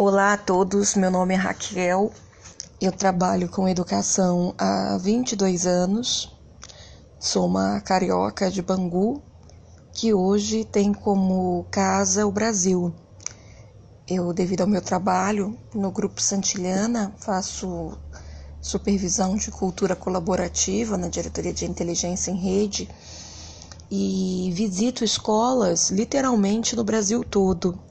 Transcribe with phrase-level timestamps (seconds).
[0.00, 2.12] Olá a todos, meu nome é Raquel,
[2.80, 6.32] eu trabalho com educação há 22 anos,
[7.18, 9.20] sou uma carioca de Bangu
[9.92, 12.94] que hoje tem como casa o Brasil.
[14.06, 17.98] Eu, devido ao meu trabalho no Grupo Santilhana, faço
[18.60, 22.88] supervisão de cultura colaborativa na diretoria de inteligência em rede
[23.90, 27.87] e visito escolas literalmente no Brasil todo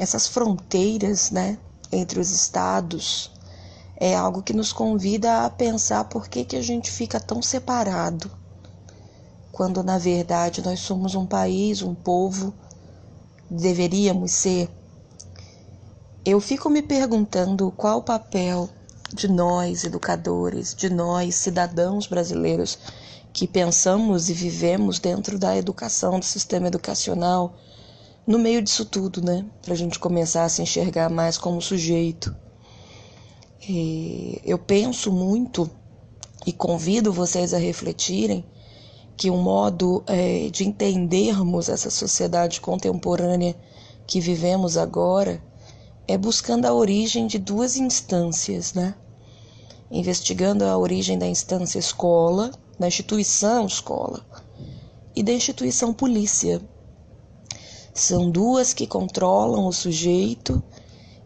[0.00, 1.58] essas fronteiras né,
[1.92, 3.30] entre os estados
[3.98, 8.30] é algo que nos convida a pensar por que, que a gente fica tão separado,
[9.50, 12.52] quando na verdade nós somos um país, um povo,
[13.50, 14.70] deveríamos ser.
[16.24, 18.68] Eu fico me perguntando qual o papel
[19.14, 22.78] de nós, educadores, de nós, cidadãos brasileiros,
[23.32, 27.54] que pensamos e vivemos dentro da educação, do sistema educacional,
[28.26, 29.46] no meio disso tudo, né?
[29.62, 32.34] Para a gente começar a se enxergar mais como sujeito.
[33.68, 35.70] E eu penso muito
[36.44, 38.44] e convido vocês a refletirem
[39.16, 43.56] que um modo é, de entendermos essa sociedade contemporânea
[44.06, 45.42] que vivemos agora
[46.06, 48.94] é buscando a origem de duas instâncias, né?
[49.90, 54.24] Investigando a origem da instância escola, da instituição escola
[55.14, 56.60] e da instituição polícia,
[57.96, 60.62] são duas que controlam o sujeito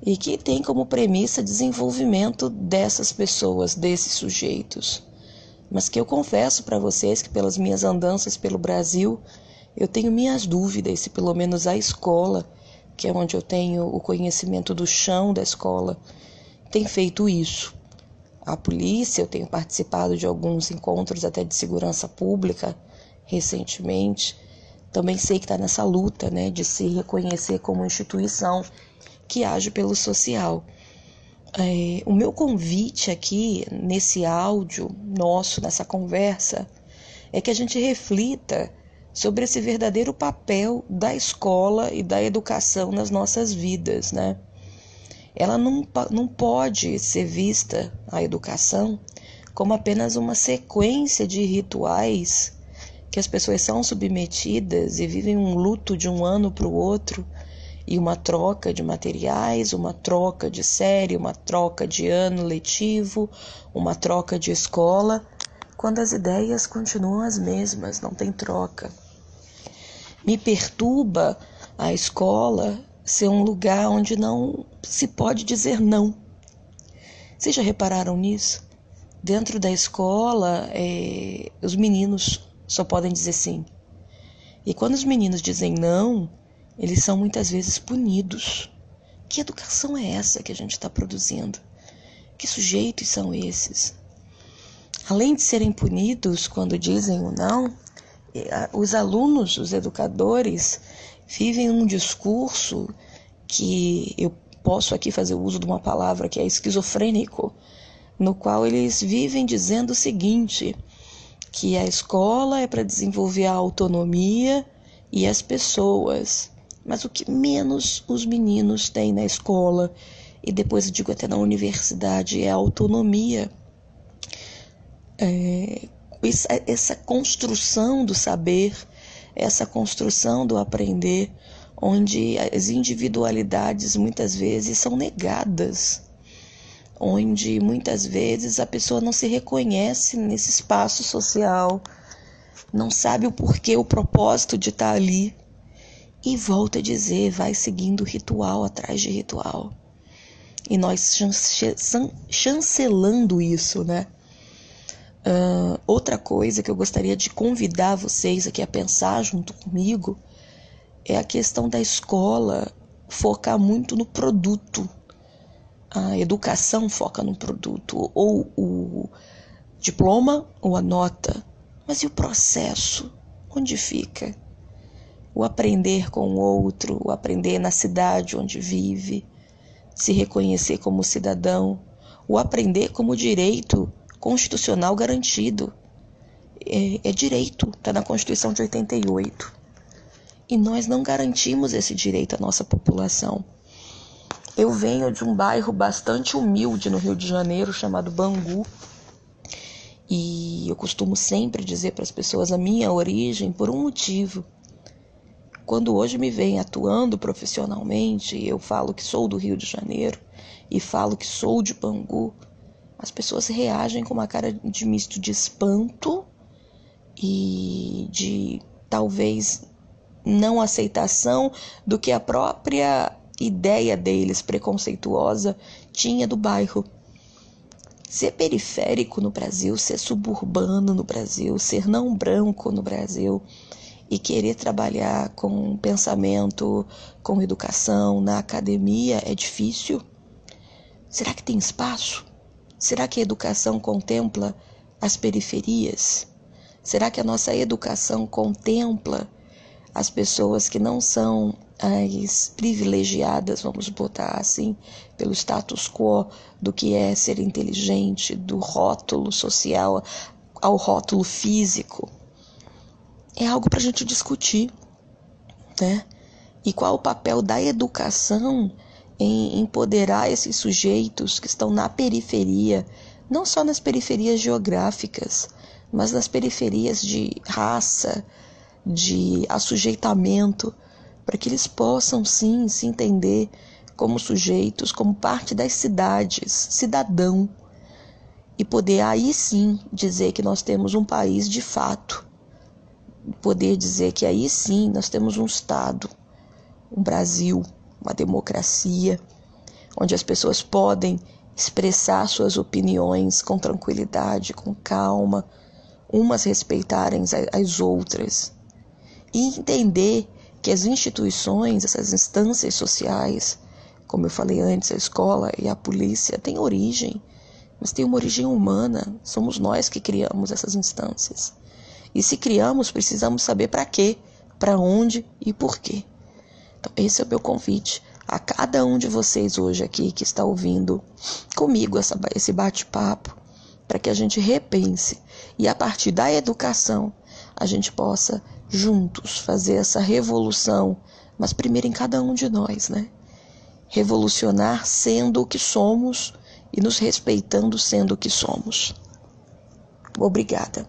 [0.06, 5.02] e que têm como premissa desenvolvimento dessas pessoas, desses sujeitos.
[5.68, 9.20] Mas que eu confesso para vocês que pelas minhas andanças pelo Brasil,
[9.76, 12.48] eu tenho minhas dúvidas se pelo menos a escola,
[12.96, 15.98] que é onde eu tenho o conhecimento do chão da escola,
[16.70, 17.74] tem feito isso.
[18.46, 22.76] A polícia, eu tenho participado de alguns encontros até de segurança pública
[23.24, 24.36] recentemente,
[24.92, 28.64] também sei que está nessa luta né, de se reconhecer como instituição
[29.28, 30.64] que age pelo social.
[31.58, 36.66] É, o meu convite aqui, nesse áudio nosso, nessa conversa,
[37.32, 38.72] é que a gente reflita
[39.12, 44.38] sobre esse verdadeiro papel da escola e da educação nas nossas vidas, né?
[45.34, 48.98] Ela não, não pode ser vista, a educação,
[49.54, 52.59] como apenas uma sequência de rituais
[53.10, 57.26] que as pessoas são submetidas e vivem um luto de um ano para o outro
[57.86, 63.28] e uma troca de materiais, uma troca de série, uma troca de ano letivo,
[63.74, 65.26] uma troca de escola,
[65.76, 68.92] quando as ideias continuam as mesmas, não tem troca.
[70.24, 71.36] Me perturba
[71.76, 76.14] a escola ser um lugar onde não se pode dizer não.
[77.36, 78.62] Vocês já repararam nisso?
[79.22, 83.64] Dentro da escola, é, os meninos só podem dizer sim.
[84.64, 86.30] E quando os meninos dizem não,
[86.78, 88.70] eles são muitas vezes punidos.
[89.28, 91.58] Que educação é essa que a gente está produzindo?
[92.38, 93.96] Que sujeitos são esses?
[95.08, 97.74] Além de serem punidos quando dizem o não,
[98.72, 100.80] os alunos, os educadores,
[101.26, 102.88] vivem um discurso
[103.48, 104.32] que eu
[104.62, 107.52] posso aqui fazer uso de uma palavra que é esquizofrênico,
[108.16, 110.76] no qual eles vivem dizendo o seguinte:
[111.52, 114.64] que a escola é para desenvolver a autonomia
[115.12, 116.50] e as pessoas.
[116.84, 119.92] Mas o que menos os meninos têm na escola,
[120.42, 123.50] e depois eu digo até na universidade, é a autonomia.
[125.18, 125.88] É,
[126.66, 128.74] essa construção do saber,
[129.34, 131.30] essa construção do aprender,
[131.80, 136.09] onde as individualidades muitas vezes são negadas
[137.00, 141.82] onde muitas vezes a pessoa não se reconhece nesse espaço social,
[142.70, 145.34] não sabe o porquê, o propósito de estar ali.
[146.22, 149.72] E volta a dizer, vai seguindo ritual atrás de ritual.
[150.68, 151.18] E nós
[152.28, 154.06] chancelando isso, né?
[155.20, 160.18] Uh, outra coisa que eu gostaria de convidar vocês aqui a pensar junto comigo
[161.04, 162.70] é a questão da escola
[163.08, 164.88] focar muito no produto,
[165.90, 169.08] a educação foca no produto, ou o
[169.78, 171.44] diploma ou a nota,
[171.86, 173.12] mas e o processo?
[173.50, 174.34] Onde fica?
[175.34, 179.26] O aprender com o outro, o aprender na cidade onde vive,
[179.94, 181.80] se reconhecer como cidadão,
[182.28, 185.72] o aprender como direito constitucional garantido.
[186.64, 189.52] É, é direito, está na Constituição de 88.
[190.48, 193.44] E nós não garantimos esse direito à nossa população.
[194.60, 198.66] Eu venho de um bairro bastante humilde no Rio de Janeiro, chamado Bangu.
[200.06, 204.44] E eu costumo sempre dizer para as pessoas a minha origem por um motivo.
[205.64, 210.20] quando hoje me vem atuando profissionalmente, eu falo que sou do Rio de Janeiro
[210.70, 212.34] e falo que sou de Bangu,
[212.98, 216.22] as pessoas reagem com uma cara de misto de espanto
[217.16, 218.60] e de
[218.90, 219.62] talvez
[220.22, 221.50] não aceitação
[221.86, 225.56] do que a própria ideia deles preconceituosa
[225.90, 226.84] tinha do bairro.
[228.08, 233.40] Ser periférico no Brasil, ser suburbano no Brasil, ser não branco no Brasil
[234.10, 236.84] e querer trabalhar com pensamento,
[237.22, 240.02] com educação na academia é difícil?
[241.08, 242.26] Será que tem espaço?
[242.78, 244.56] Será que a educação contempla
[245.00, 246.26] as periferias?
[246.82, 249.28] Será que a nossa educação contempla
[249.94, 254.76] as pessoas que não são as privilegiadas, vamos botar assim,
[255.16, 256.26] pelo status quo
[256.60, 260.02] do que é ser inteligente, do rótulo social
[260.60, 262.10] ao rótulo físico?
[263.34, 264.70] É algo para a gente discutir,
[265.80, 266.04] né?
[266.64, 268.70] E qual o papel da educação
[269.18, 272.86] em empoderar esses sujeitos que estão na periferia,
[273.30, 275.48] não só nas periferias geográficas,
[275.90, 278.24] mas nas periferias de raça,
[278.84, 280.74] de assujeitamento,
[281.30, 283.48] para que eles possam sim se entender
[283.94, 287.48] como sujeitos, como parte das cidades, cidadão,
[288.58, 292.26] e poder aí sim dizer que nós temos um país de fato,
[293.40, 296.10] poder dizer que aí sim nós temos um Estado,
[296.90, 297.62] um Brasil,
[298.02, 299.20] uma democracia,
[299.96, 301.16] onde as pessoas podem
[301.54, 305.46] expressar suas opiniões com tranquilidade, com calma,
[306.12, 307.22] umas respeitarem
[307.52, 308.52] as outras
[309.32, 310.28] e entender
[310.62, 313.58] que as instituições, essas instâncias sociais,
[314.06, 317.22] como eu falei antes, a escola e a polícia, têm origem,
[317.80, 319.14] mas tem uma origem humana.
[319.22, 321.52] Somos nós que criamos essas instâncias.
[322.14, 324.18] E se criamos, precisamos saber para quê,
[324.58, 326.04] para onde e por quê.
[326.78, 330.44] Então, esse é o meu convite a cada um de vocês hoje aqui que está
[330.44, 331.02] ouvindo
[331.56, 333.36] comigo essa, esse bate-papo,
[333.88, 335.18] para que a gente repense
[335.58, 337.12] e a partir da educação
[337.56, 340.96] a gente possa juntos fazer essa revolução,
[341.36, 343.08] mas primeiro em cada um de nós, né?
[343.88, 346.32] Revolucionar sendo o que somos
[346.72, 348.94] e nos respeitando sendo o que somos.
[350.18, 350.86] Obrigada.